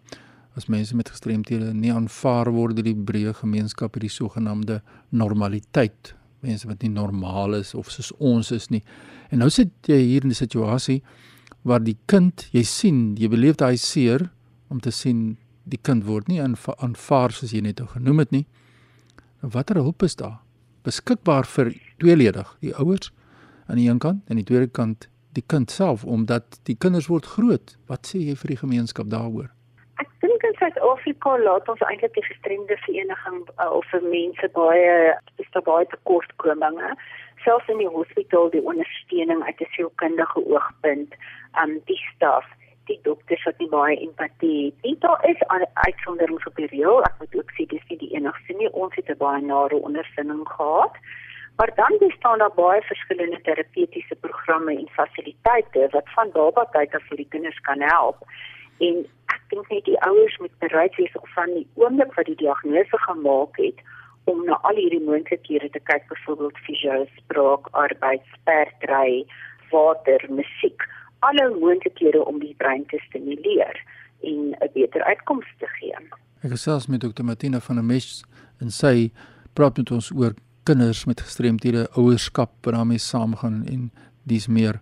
[0.56, 6.14] as mense met gestremthede nie aanvaar word deur die breë gemeenskap hierdie sogenaamde normaliteit.
[6.40, 8.82] Mense wat nie normaal is of soos ons is nie.
[9.30, 11.02] En nou sit jy hier in 'n situasie
[11.62, 14.28] waar die kind, jy sien, jy beleef daai seer
[14.72, 18.46] om te sien die kind word nie aanvaar soos jy net nou genoem het nie.
[19.42, 20.40] Watter hulp is daar
[20.86, 21.72] beskikbaar vir
[22.02, 23.12] tweeledig, die ouers
[23.70, 27.26] aan die een kant en die tweede kant die kind self omdat die kinders word
[27.36, 27.76] groot.
[27.88, 29.48] Wat sê jy vir die gemeenskap daaroor?
[30.02, 34.94] Ek dink in Suid-Afrika laat ons eintlik die gestremde vereniging uh, of vir mense baie
[35.42, 36.94] is daar baie tekortkominge.
[37.44, 41.14] Selfs in die hospitaal die ondersteuning uit 'n sielkundige oogpunt,
[41.62, 42.46] um die staf,
[42.86, 44.96] die dokters wat nie baie empatie het nie.
[44.98, 45.42] Daar is
[45.74, 47.02] uitsonderings op die reël.
[47.02, 48.72] Ek moet ook sê dis nie die enigste nie.
[48.72, 50.94] Ons het 'n baie nare ondervinding gehad.
[51.56, 57.02] Maar dan bestaan daar baie verskillende terapeutiese programme en fasiliteite wat van baba tyd af
[57.08, 58.16] vir die kinders kan help.
[58.78, 62.40] En ek dink net die ouers moet bereid wees om van die oomblik wat die
[62.44, 63.78] diagnose gemaak het
[64.24, 69.24] om na al hierdie moontlikhede te kyk, byvoorbeeld fisio, spraak, arbeid, sperdry,
[69.70, 70.86] water, musiek,
[71.26, 73.78] alle moontlikhede om die brein te stimuleer
[74.22, 75.96] en 'n beter uitkoms te gee.
[76.42, 77.22] Ek gesels met Dr.
[77.22, 78.24] Martina van der Mes
[78.60, 79.10] en sy
[79.54, 83.90] praat met ons oor kinders met gestremthede, ouerskap wat daarmee saamgaan en
[84.22, 84.80] dis meer.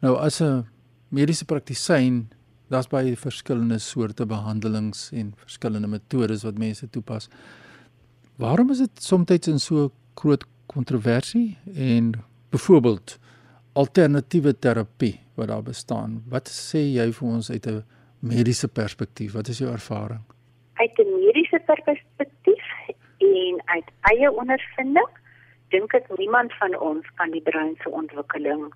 [0.00, 0.66] Nou as 'n
[1.08, 2.28] mediese praktisyn,
[2.68, 7.28] daar's baie verskillende soorte behandelings en verskillende metodes wat mense toepas.
[8.36, 12.12] Waarom is dit soms in so groot kontroversie en
[12.50, 13.18] byvoorbeeld
[13.72, 16.22] alternatiewe terapie wat daar bestaan?
[16.28, 17.84] Wat sê jy vir ons uit 'n
[18.18, 19.32] mediese perspektief?
[19.32, 20.22] Wat is jou ervaring?
[20.74, 22.64] Uit 'n mediese perspektief
[23.18, 25.10] en uit eie ondervinding
[25.68, 28.72] dink ek niemand van ons kan die brein se ontwikkeling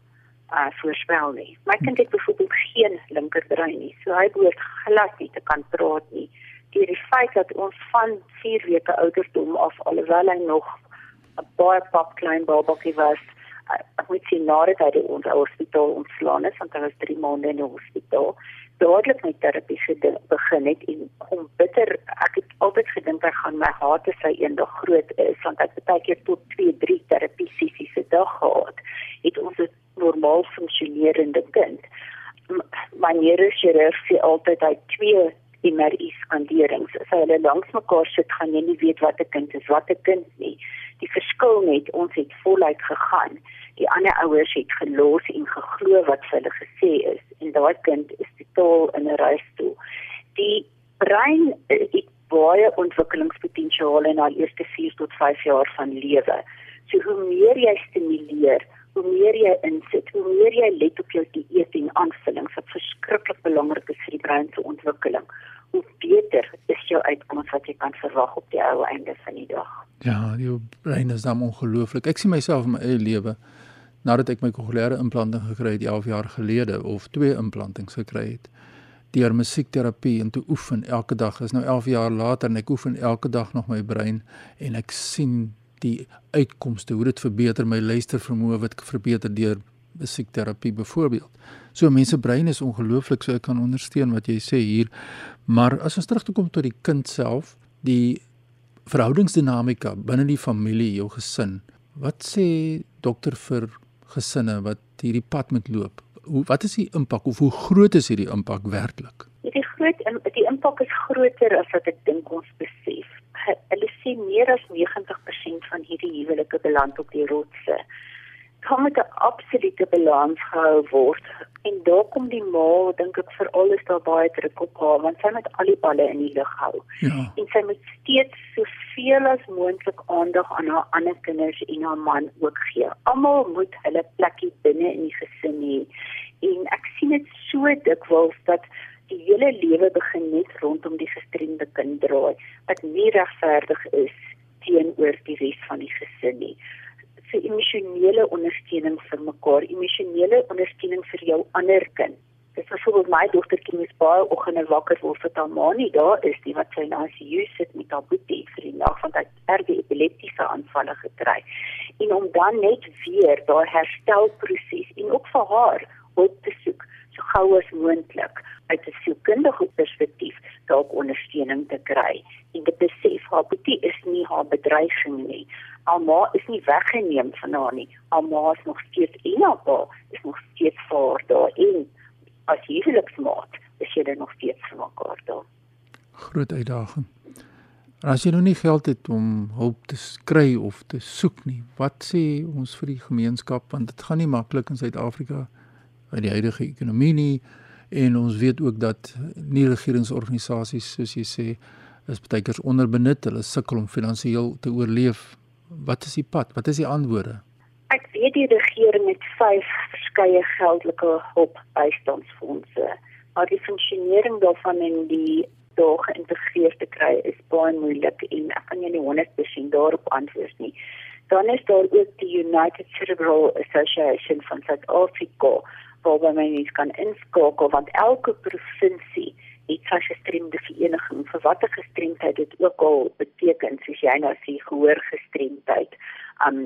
[0.52, 1.58] uh voorspel nie.
[1.64, 6.04] My kind het byvoorbeeld geen linkerbrein nie, so hy behoort glad nie te kan praat
[6.10, 6.30] nie.
[6.74, 10.66] Die, die feit dat ons van 4 weke ouderdom af alhoewel hy nog
[11.40, 13.20] 'n baie pap klein babatjie was,
[13.70, 17.48] uh, ek moet sê nadat hy ons hospitaal ontslaan is, want hy was 3 maande
[17.48, 18.34] in die hospitaal,
[18.78, 19.78] dadelik met terapie
[20.28, 24.70] begin het en om bitter ek het altyd gedink hy gaan my harte sy eendag
[24.82, 28.82] groot is want ek baie keer tot 2 3 terapie sessies se dag gehad
[29.26, 29.68] het ons 'n
[30.04, 31.80] normaal funksionerende kind.
[33.02, 35.24] My neurochirurg sê altyd hy twee
[35.62, 39.66] MRI skanderings as hulle langs mekaar sit gaan jy nie weet wat 'n kind is
[39.68, 40.56] wat 'n kind nie
[41.00, 43.38] die verskil net ons het voluit gegaan
[43.78, 48.30] die ander ouers het gelos en geglo wat hulle gesê is en daai kind is
[48.38, 49.76] totaal in 'n rolstoel.
[50.38, 50.66] Die
[50.98, 56.42] brein het baie ontwikkelingspotensiaal in al eerste 4 tot 5 jaar van lewe.
[56.86, 58.66] So hoe meer jy stimuleer,
[58.98, 63.38] hoe meer jy insit, hoe meer jy let op jou dieet en aanvullings wat verskriklik
[63.46, 65.28] belangrik is vir die brein se ontwikkeling.
[65.76, 69.46] Hoe beter is jou uitkoms wat jy kan verwag op die ou einde van die
[69.50, 69.70] dag.
[70.06, 72.08] Ja, jou brein is dan ongelooflik.
[72.10, 73.36] Ek sien myself in my eie lewe
[74.08, 78.48] nadat ek my kokleaire implanting gekry het 11 jaar gelede of twee implantings gekry het
[79.16, 82.96] deur musiekterapie en te oefen elke dag is nou 11 jaar later en ek oefen
[82.96, 84.22] elke dag nog my brein
[84.58, 85.54] en ek sien
[85.84, 89.58] die uitkomste hoe dit verbeter my luistervermoë wat verbeter deur
[89.98, 91.30] musiekterapie byvoorbeeld.
[91.72, 94.90] So mense brein is ongelooflik so ek kan ondersteun wat jy sê hier.
[95.46, 98.20] Maar as ons terugkom tot die kind self, die
[98.88, 101.58] verhoudingsdinamika binne die familie, jou gesin.
[101.98, 102.46] Wat sê
[103.04, 103.68] dokter vir
[104.14, 106.02] gesinne wat hierdie pad moet loop.
[106.28, 109.28] Hoe wat is die impak of hoe groot is hierdie impak werklik?
[109.48, 110.02] Die groot
[110.34, 113.08] die impak is groter as wat ek dink ons besef.
[113.46, 117.78] Hulle sê meer as 90% van hierdie huwelike beland op die rotse
[118.60, 121.24] kan met 'n absolute balans gehou word.
[121.62, 125.16] En daar kom die ma, dink ek vir alles daar baie druk op haar want
[125.20, 126.76] sy moet al die balle in die lug hou.
[127.00, 127.32] Ja.
[127.36, 132.30] En sy moet steeds soveel as moontlik aandag aan haar ander kinders en haar man
[132.40, 132.88] ook gee.
[133.02, 135.80] Almal moet hulle plekkie binne in die gesin hê.
[136.50, 138.64] En ek sien dit so dikwels dat
[139.12, 142.34] die hele lewe begin net rondom die gestremde kind draai
[142.66, 144.18] wat nie regverdig is
[144.66, 146.56] teenoor die res van die gesin nie
[147.32, 152.16] vir emosionele ondersteuning vir mekaar, emosionele ondersteuning vir jou ander kind.
[152.56, 156.38] Dis byvoorbeeld my dogtertjie is baie oggende wakker word vir haar ma nie daar is
[156.46, 159.24] die wat sy sy huis sit met haar boetie vir die nag want hy
[159.54, 161.38] erge epileptiese aanvalle gekry.
[162.02, 165.86] En om dan net weer daai herstelproses en ook vir haar
[166.16, 166.82] hulp te soek
[167.14, 172.22] so gou as moontlik uit 'n sielkundige perspektief dalk ondersteuning te kry.
[172.52, 175.46] En dit besef haar boetie is nie haar bedreiging nie
[175.88, 177.88] Alma is nie weggeneem van haar nie.
[178.08, 181.86] Alma is nog steeds in haar pa, is nog steeds vir daar in
[182.44, 185.46] as huweliksmaat, is jy nog steeds vir mekaar daar.
[186.12, 187.06] Groot uitdaging.
[188.02, 189.96] En as jy nou nie geld het om hulp te
[190.28, 194.28] kry of te soek nie, wat sê ons vir die gemeenskap want dit gaan nie
[194.30, 195.46] maklik in Suid-Afrika
[196.12, 197.34] uit die huidige ekonomie nie
[197.88, 201.46] En ons weet ook dat nie regeringsorganisasies soos jy sê
[202.08, 205.36] is baie keer onderbenut, hulle sukkel om finansiëel te oorleef.
[205.68, 206.52] Wat is die pad?
[206.56, 207.38] Wat is die antwoorde?
[207.92, 212.88] Ek weet die regering het vyf verskeie geldelike hulpbystandsfondse,
[213.36, 215.44] maar die funksionering daarvan en die
[215.80, 220.64] daar geïntegreer te kry is baie moeilik en ek kan jou nie 100% daarop antwoord
[220.64, 220.72] nie.
[221.32, 225.52] Dan is daar ook die United Cerebral Association van Suid-Afrika
[226.02, 229.34] waar mense kan inskakel want elke provinsie
[229.68, 234.56] het sy gestremde vereniging vir watter gestremdheid dit ook al beteken soos jy nou sê
[234.68, 235.98] gehoor gestremdheid,
[236.46, 236.62] um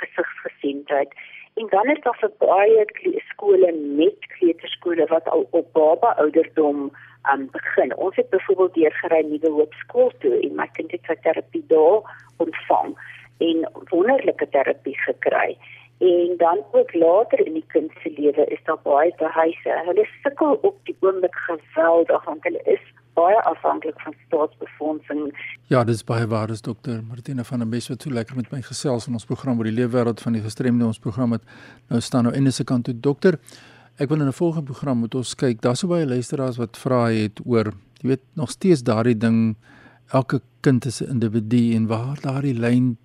[0.00, 1.14] gesigsgestremdheid.
[1.60, 2.84] En dan is daar vir baie
[3.28, 6.90] skole met kleuterskole wat al op baba ouderdom
[7.32, 7.94] um begin.
[7.96, 12.02] Ons het byvoorbeeld deurgery nuwe hoop skool toe en my kind het terapie daar
[12.42, 12.96] ontvang
[13.38, 15.54] en wonderlike terapie gekry
[16.10, 19.74] en dan ook later in die kind se lewe is daar baie behuise.
[19.86, 22.82] Hulle sukkel op die oomblik geweldig want hulle is
[23.14, 25.28] baie afhanklik van staatsbefondsing.
[25.70, 28.62] Ja, dis baie waar, dis dokter Martina van der Bes wat toe lekker met my
[28.66, 31.44] gesels in ons program oor die leefwêreld van die gestremde ons program het.
[31.92, 33.38] Nou staan nou in die se kant toe dokter.
[34.00, 35.60] Ek wil in 'n volgende program moet ons kyk.
[35.60, 39.56] Daar's so baie luisteraars wat vra het oor, jy weet, nog steeds daardie ding
[40.10, 42.96] elke kind is 'n individu en waar daardie lyn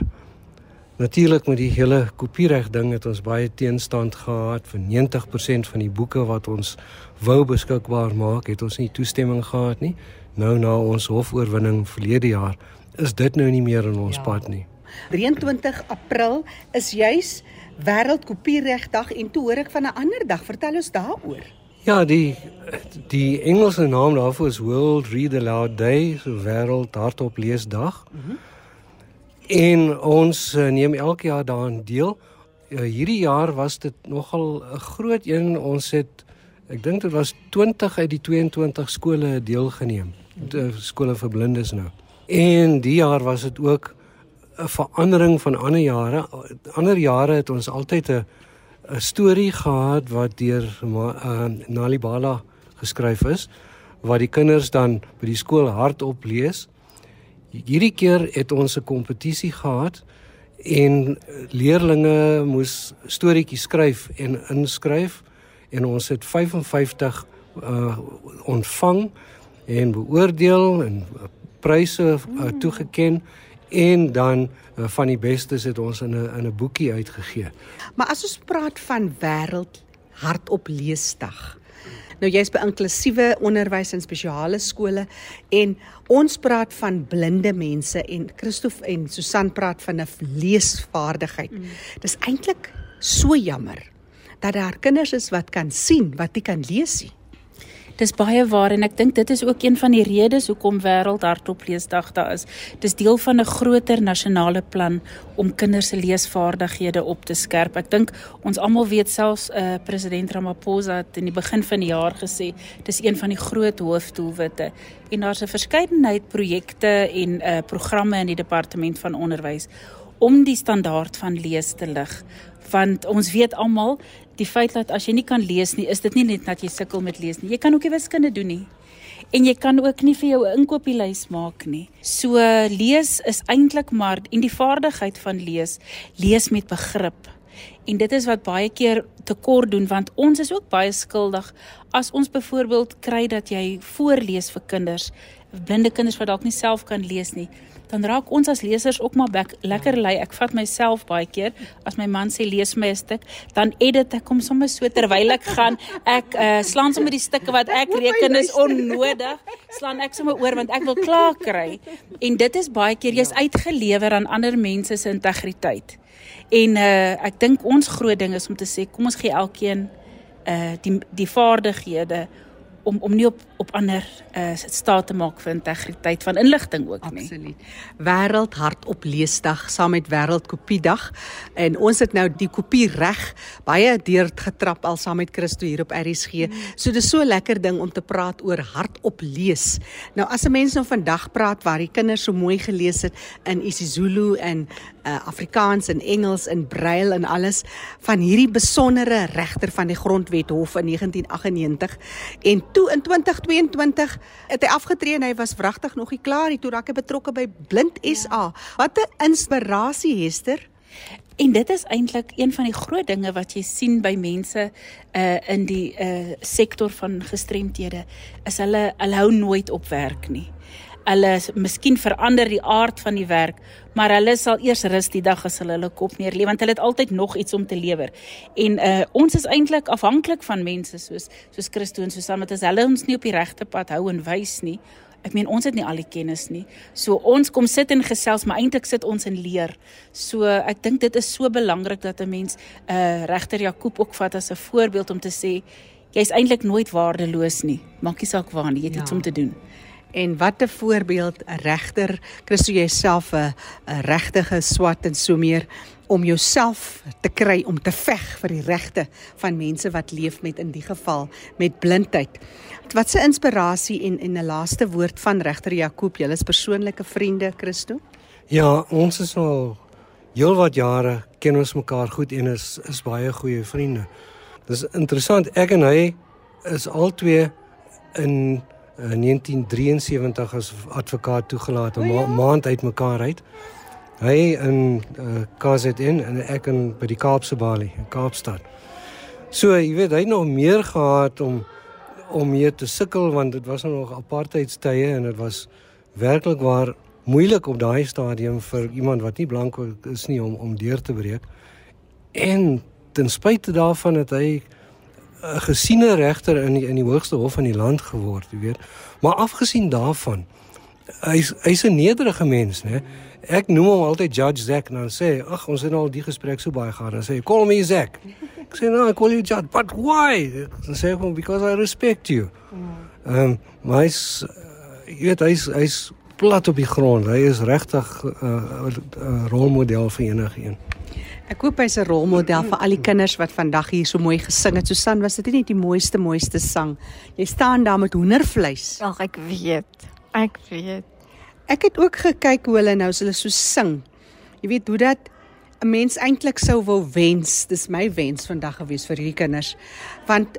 [0.96, 5.90] Natuurlik met die hele kopiereg ding het ons baie teenstand gehad vir 90% van die
[5.92, 6.78] boeke wat ons
[7.20, 9.92] wou beskikbaar maak, het ons nie toestemming gehad nie.
[10.40, 12.56] Nou na ons hofoorwinning verlede jaar
[12.96, 14.24] is dit nou nie meer in ons ja.
[14.24, 14.64] pad nie.
[15.12, 17.44] 23 April is juis
[17.84, 20.48] wêreldkopieregdag en toe hoor ek van 'n ander dag.
[20.48, 21.44] Vertel ons daaroor.
[21.84, 22.36] Ja, die
[23.12, 28.06] die Engelse naam daarvoor is World Read Aloud Day, so wêreld hardop leesdag.
[28.12, 28.55] Mm -hmm.
[29.48, 32.18] En ons uh, neem elke jaar daaraan deel.
[32.70, 35.60] Uh, hierdie jaar was dit nogal 'n groot een.
[35.60, 36.26] Ons het
[36.68, 40.14] ek dink dit was 20 uit die 22 skole deelgeneem.
[40.34, 41.90] Die skole vir blindes nou.
[42.28, 43.96] En die jaar was dit ook
[44.58, 46.28] 'n verandering van ander jare.
[46.74, 48.26] Ander jare het ons altyd 'n
[48.90, 52.42] 'n storie gehad wat deur uh, Nalibala
[52.76, 53.50] geskryf is
[54.02, 56.68] wat die kinders dan by die skool hardop lees.
[57.66, 60.04] Hierdie keer het ons 'n kompetisie gehad
[60.64, 61.18] en
[61.50, 65.24] leerdlinge moes storieetjies skryf en inskryf
[65.70, 67.26] en ons het 55
[67.64, 67.98] uh
[68.46, 69.10] ontvang
[69.66, 71.06] en beoordeel en
[71.60, 73.24] pryse uh, toegeken
[73.70, 77.50] en dan uh, van die bestes het ons in 'n in 'n boekie uitgegee.
[77.96, 81.58] Maar as ons praat van wêreld hardop leesdag.
[82.22, 85.06] Nou jy's by inklusiewe onderwys en spesiale skole
[85.56, 85.76] en
[86.14, 91.52] ons praat van blinde mense en Christof en Susan praat van 'n leesvaardigheid.
[91.52, 91.66] Mm.
[92.02, 93.92] Dis eintlik so jammer
[94.40, 97.12] dat daar kinders is wat kan sien wat nie kan lees nie.
[97.96, 101.24] Dis baie waar en ek dink dit is ook een van die redes hoekom wêreld
[101.24, 102.44] hardop leesdag daar is.
[102.84, 105.00] Dis deel van 'n groter nasionale plan
[105.36, 107.78] om kinders se leesvaardighede op te skerp.
[107.78, 108.12] Ek dink
[108.44, 112.54] ons almal weet selfs uh, president Ramaphosa het in die begin van die jaar gesê
[112.84, 114.72] dis een van die groot hoofdoelwitte
[115.12, 119.68] en daar's 'n verskeidenheid projekte en uh, programme in die departement van onderwys
[120.18, 122.24] om die standaard van lees te lig
[122.72, 124.00] want ons weet almal
[124.40, 126.70] die feit dat as jy nie kan lees nie, is dit nie net dat jy
[126.70, 127.52] sukkel met lees nie.
[127.56, 128.66] Jy kan ook nie wiskunde doen nie.
[129.34, 131.90] En jy kan ook nie vir jou 'n inkopieslys maak nie.
[132.02, 132.38] So
[132.70, 135.80] lees is eintlik maar en die vaardigheid van lees,
[136.18, 137.28] lees met begrip.
[137.88, 141.54] En dit is wat baie keer tekort doen want ons is ook baie skuldig
[141.92, 145.12] as ons byvoorbeeld kry dat jy voorlees vir kinders,
[145.66, 147.50] blinde kinders wat dalk nie self kan lees nie
[147.92, 150.16] dan raak ons as lesers ook maar bek, lekker lei.
[150.22, 151.54] Ek vat myself baie keer
[151.88, 153.22] as my man sê lees my 'n stuk,
[153.54, 155.78] dan edit ek hom sommer so terwyl ek gaan.
[156.06, 159.40] Ek uh, slaan sommer die stukke wat ek reken is onnodig,
[159.80, 161.80] slaan ek sommer oor want ek wil klaar kry.
[162.22, 165.98] En dit is baie keer jy's uitgelewer aan ander mense se integriteit.
[166.52, 169.90] En uh, ek dink ons groot ding is om te sê kom ons gee elkeen
[170.46, 172.28] uh die die vaardighede
[172.86, 174.04] om om nie op op ander
[174.36, 177.24] uh staat te maak vir integriteit van inligting ook nie.
[177.24, 177.68] Absoluut.
[177.98, 181.10] Wêreld hardop leesdag saam met wêreld kopiedag
[181.54, 183.22] en ons het nou die kopie reg
[183.68, 186.50] baie deur getrap al saam met Christo hier op RSG.
[186.76, 189.78] So dis so lekker ding om te praat oor hardop lees.
[190.16, 193.66] Nou as 'n mens nou vandag praat waar die kinders so mooi gelees het in
[193.66, 194.68] isiZulu en
[195.06, 197.64] uh, Afrikaans en Engels en Braille en alles
[198.06, 201.98] van hierdie besondere regter van die Grondwet Hof in 1998
[202.42, 206.60] en toe in 2022 het hy afgetree en hy was wragtig nog nie klaar nie
[206.60, 208.52] toe raak hy betrokke by Blind SA.
[208.78, 210.70] Wat 'n inspirasie Hester.
[211.36, 214.72] En dit is eintlik een van die groot dinge wat jy sien by mense
[215.12, 218.06] uh in die uh sektor van gestremthede
[218.44, 220.48] is hulle hulle hou nooit op werk nie
[221.06, 223.60] hulle miskien verander die aard van die werk,
[223.96, 226.76] maar hulle sal eers rus die dag as hulle hulle kop neer lê want hulle
[226.76, 228.12] het altyd nog iets om te lewer.
[228.56, 232.66] En uh ons is eintlik afhanklik van mense soos soos Christo en Susan wat as
[232.66, 234.80] hulle ons nie op die regte pad hou en wys nie.
[235.26, 236.66] Ek meen ons het nie al die kennis nie.
[236.94, 239.74] So ons kom sit en gesels, maar eintlik sit ons en leer.
[240.14, 242.58] So ek dink dit is so belangrik dat 'n mens
[242.90, 245.64] uh regter Jakob ook vat as 'n voorbeeld om te sê
[246.16, 247.80] jy's eintlik nooit waardeloos nie.
[248.02, 249.02] Maak nie saak waar nie, jy het ja.
[249.02, 249.54] iets om te doen.
[250.16, 253.54] En wat 'n voorbeeld 'n regter, Christo jouself 'n
[253.86, 255.66] 'n regtige swat en so meer
[256.08, 260.60] om jouself te kry om te veg vir die regte van mense wat leef met
[260.60, 262.30] in die geval met blindheid.
[262.94, 267.54] Wat 'n inspirasie en en 'n laaste woord van regter Jakob, julle is persoonlike vriende,
[267.58, 268.00] Christo?
[268.48, 269.78] Ja, ons is al
[270.34, 274.08] heelwat jare ken ons mekaar goed en is is baie goeie vriende.
[274.66, 276.16] Dis interessant, ek en hy
[276.64, 277.52] is albei
[278.14, 278.64] in
[278.98, 283.42] in uh, 1973 as advokaat toegelaat 'n ma maand uitmekaar uit.
[284.20, 288.62] Hy in uh, KZN en ek in by die Kaapse Balie in Kaapstad.
[289.50, 291.66] So, jy weet, hy het nog meer gehad om
[292.30, 295.68] om mee te sukkel want dit was nog apartheidstye en dit was
[296.14, 299.78] werklik waar moeilik op daai stadium vir iemand wat nie blank
[300.12, 301.44] is nie om om deur te breek.
[302.32, 302.82] En
[303.12, 304.62] ten spyte daarvan het hy
[305.54, 308.78] 'n gesiene regter in die, in die hoogste hof van die land geword, jy weet.
[309.22, 310.46] Maar afgesien daarvan,
[311.22, 313.02] hy's hy's 'n nederige mens, né?
[313.48, 316.24] Ek noem hom altyd Judge Zack en dan sê, "Ag, ons het nou al die
[316.24, 318.20] gesprek so baie gehad." Dan sê hy, "Call me Zack."
[318.58, 320.52] Ek sê, "No, I call you Judge, but why?"
[320.86, 322.50] Dan sê hy, "Because I respect you."
[323.26, 324.46] Ehm, um, maar hy's
[325.06, 327.26] jy weet hy's hy's plat op die grond.
[327.26, 330.78] Hy is regtig 'n uh, uh, uh, rolmodel vir enigiemand.
[331.46, 334.78] Ek koop hy's 'n rolmodel vir al die kinders wat vandag hier so mooi gesing
[334.80, 334.88] het.
[334.88, 336.98] Susan, was dit nie die mooiste mooiste sang?
[337.38, 339.00] Jy staan daar met hoendervleis.
[339.02, 340.08] Ag, ek weet.
[340.34, 341.06] Ek weet.
[341.68, 344.02] Ek het ook gekyk hoe hulle nou hulle so sing.
[344.62, 345.30] Jy weet hoe dat
[345.84, 347.68] 'n mens eintlik sou wil wens.
[347.68, 349.76] Dis my wens vandag gewees vir hierdie kinders.
[350.26, 350.58] Want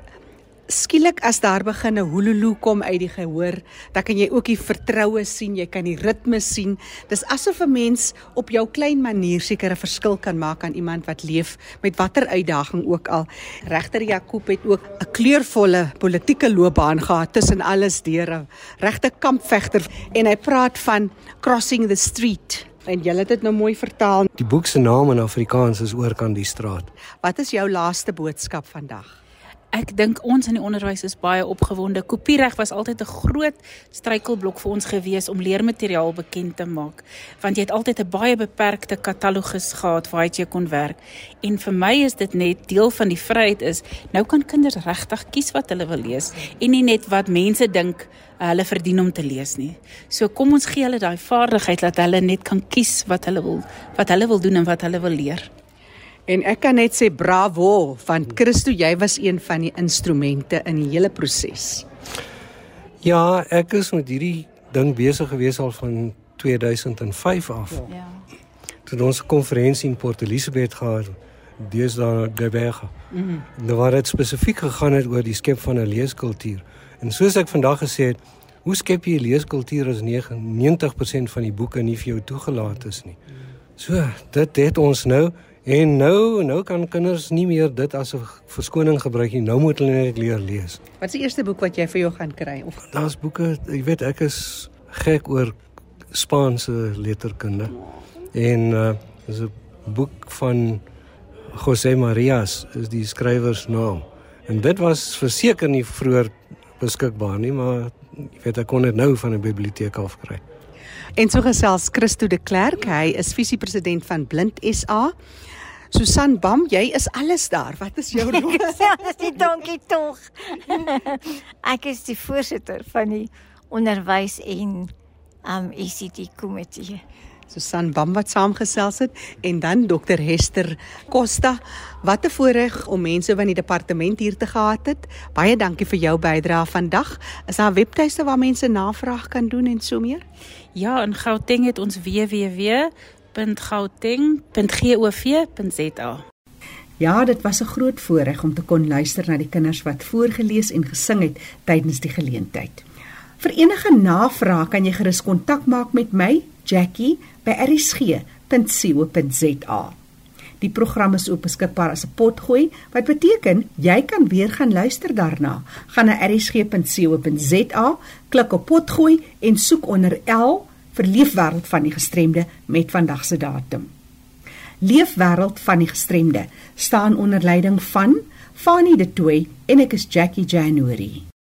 [0.67, 3.55] skielik as daar begin 'n hululu kom uit die gehoor,
[3.93, 6.77] dan kan jy ook die vertroue sien, jy kan die ritme sien.
[7.07, 11.05] Dis asof 'n mens op jou klein manier seker 'n verskil kan maak aan iemand
[11.05, 13.25] wat leef met watter uitdaging ook al.
[13.65, 18.47] Regter Jakob het ook 'n kleurvolle politieke loopbaan gehad tussen alles deur 'n
[18.79, 23.75] regte kampvegter en hy praat van crossing the street en jy het dit nou mooi
[23.75, 24.25] vertaal.
[24.35, 26.83] Die boek se naam in Afrikaans is oor kan die straat.
[27.21, 29.26] Wat is jou laaste boodskap vandag?
[29.75, 31.99] Ek dink ons in die onderwys is baie opgewonde.
[32.07, 33.55] Kopiereg was altyd 'n groot
[33.91, 37.03] struikelblok vir ons gewees om leermateriaal bekend te maak,
[37.41, 40.97] want jy het altyd 'n baie beperkte katalogus gehad waar jy kon werk.
[41.41, 45.29] En vir my is dit net deel van die vryheid is, nou kan kinders regtig
[45.29, 48.07] kies wat hulle wil lees en nie net wat mense dink
[48.39, 49.77] uh, hulle verdien om te lees nie.
[50.07, 53.63] So kom ons gee hulle daai vaardigheid dat hulle net kan kies wat hulle wil
[53.97, 55.56] wat hulle wil doen en wat hulle wil leer.
[56.27, 60.81] En ek kan net sê bravo want Christo jy was een van die instrumente in
[60.81, 61.85] die hele proses.
[63.05, 66.11] Ja, ek is met hierdie ding besig gewees al van
[66.43, 67.77] 2005 af.
[67.93, 68.03] Ja.
[68.83, 71.07] Toe ons 'n konferensie in Port Elizabeth gehad,
[71.69, 72.87] deesdae die Berge.
[73.11, 73.23] Mhm.
[73.23, 76.63] Mm nou waar dit spesifiek gegaan het oor die skep van 'n leeskultuur.
[76.99, 78.17] En soos ek vandag gesê het,
[78.61, 83.03] hoe skep jy 'n leeskultuur as 90% van die boeke nie vir jou toegelaat is
[83.05, 83.15] nie.
[83.75, 85.31] So, dit het ons nou
[85.67, 89.41] En nou, nou kan kinders nie meer dit as 'n verskoning gebruik nie.
[89.41, 90.79] Nou moet hulle net leer lees.
[90.99, 93.83] Wat is die eerste boek wat jy vir jou gaan kry of Daar's boeke, jy
[93.83, 94.69] weet ek is
[95.03, 95.53] gek oor
[96.11, 97.69] Spaanse letterkunde.
[98.33, 98.93] En uh
[99.27, 99.51] is 'n
[99.93, 100.79] boek van
[101.65, 104.03] José Marias is die skrywer se naam.
[104.47, 106.29] En dit was verseker nie vroeër
[106.79, 110.39] beskikbaar nie, maar jy weet ek kon dit nou van 'n biblioteek af kry.
[111.15, 115.13] En so gesels Christo de Klerk, hy is visiepresident van Blind SA.
[115.89, 117.75] Susan Bam, jy is alles daar.
[117.79, 118.57] Wat is jou rol?
[118.57, 120.19] Dis dankie tog.
[121.73, 123.27] Ek is die voorsitter van die
[123.73, 124.87] onderwys en
[125.47, 126.99] um ECT komitee.
[127.47, 130.75] Susan Bam wat saamgesels het en dan Dr Hester
[131.09, 131.55] Costa.
[132.03, 135.07] Wat 'n voorreg om mense van die departement hier te gehad het.
[135.33, 137.19] Baie dankie vir jou bydrae vandag.
[137.47, 140.21] Is daar webtuiste waar mense navraag kan doen en so meer?
[140.73, 142.91] Ja, in Gauteng het ons www
[143.37, 146.17] www.gauteng.gov.za.
[146.97, 150.71] Ja, dit was 'n groot voorreg om te kon luister na die kinders wat voorgeles
[150.71, 152.83] en gesing het tydens die geleentheid.
[153.37, 159.93] Vir enige navrae kan jy gerus kontak maak met my, Jackie, by erisg.co.za.
[160.57, 165.15] Die program is ook beskikbaar as 'n potgooi, wat beteken jy kan weer gaan luister
[165.15, 165.63] daarna.
[165.87, 167.97] Gaan na erisg.co.za,
[168.29, 170.67] klik op potgooi en soek onder L
[170.97, 173.87] vir Leefwêreld van die Gestremde met vandag se datum.
[174.79, 178.17] Leefwêreld van die Gestremde staan onder leiding van
[178.53, 181.26] Fanny De Tooy en ek is Jackie January.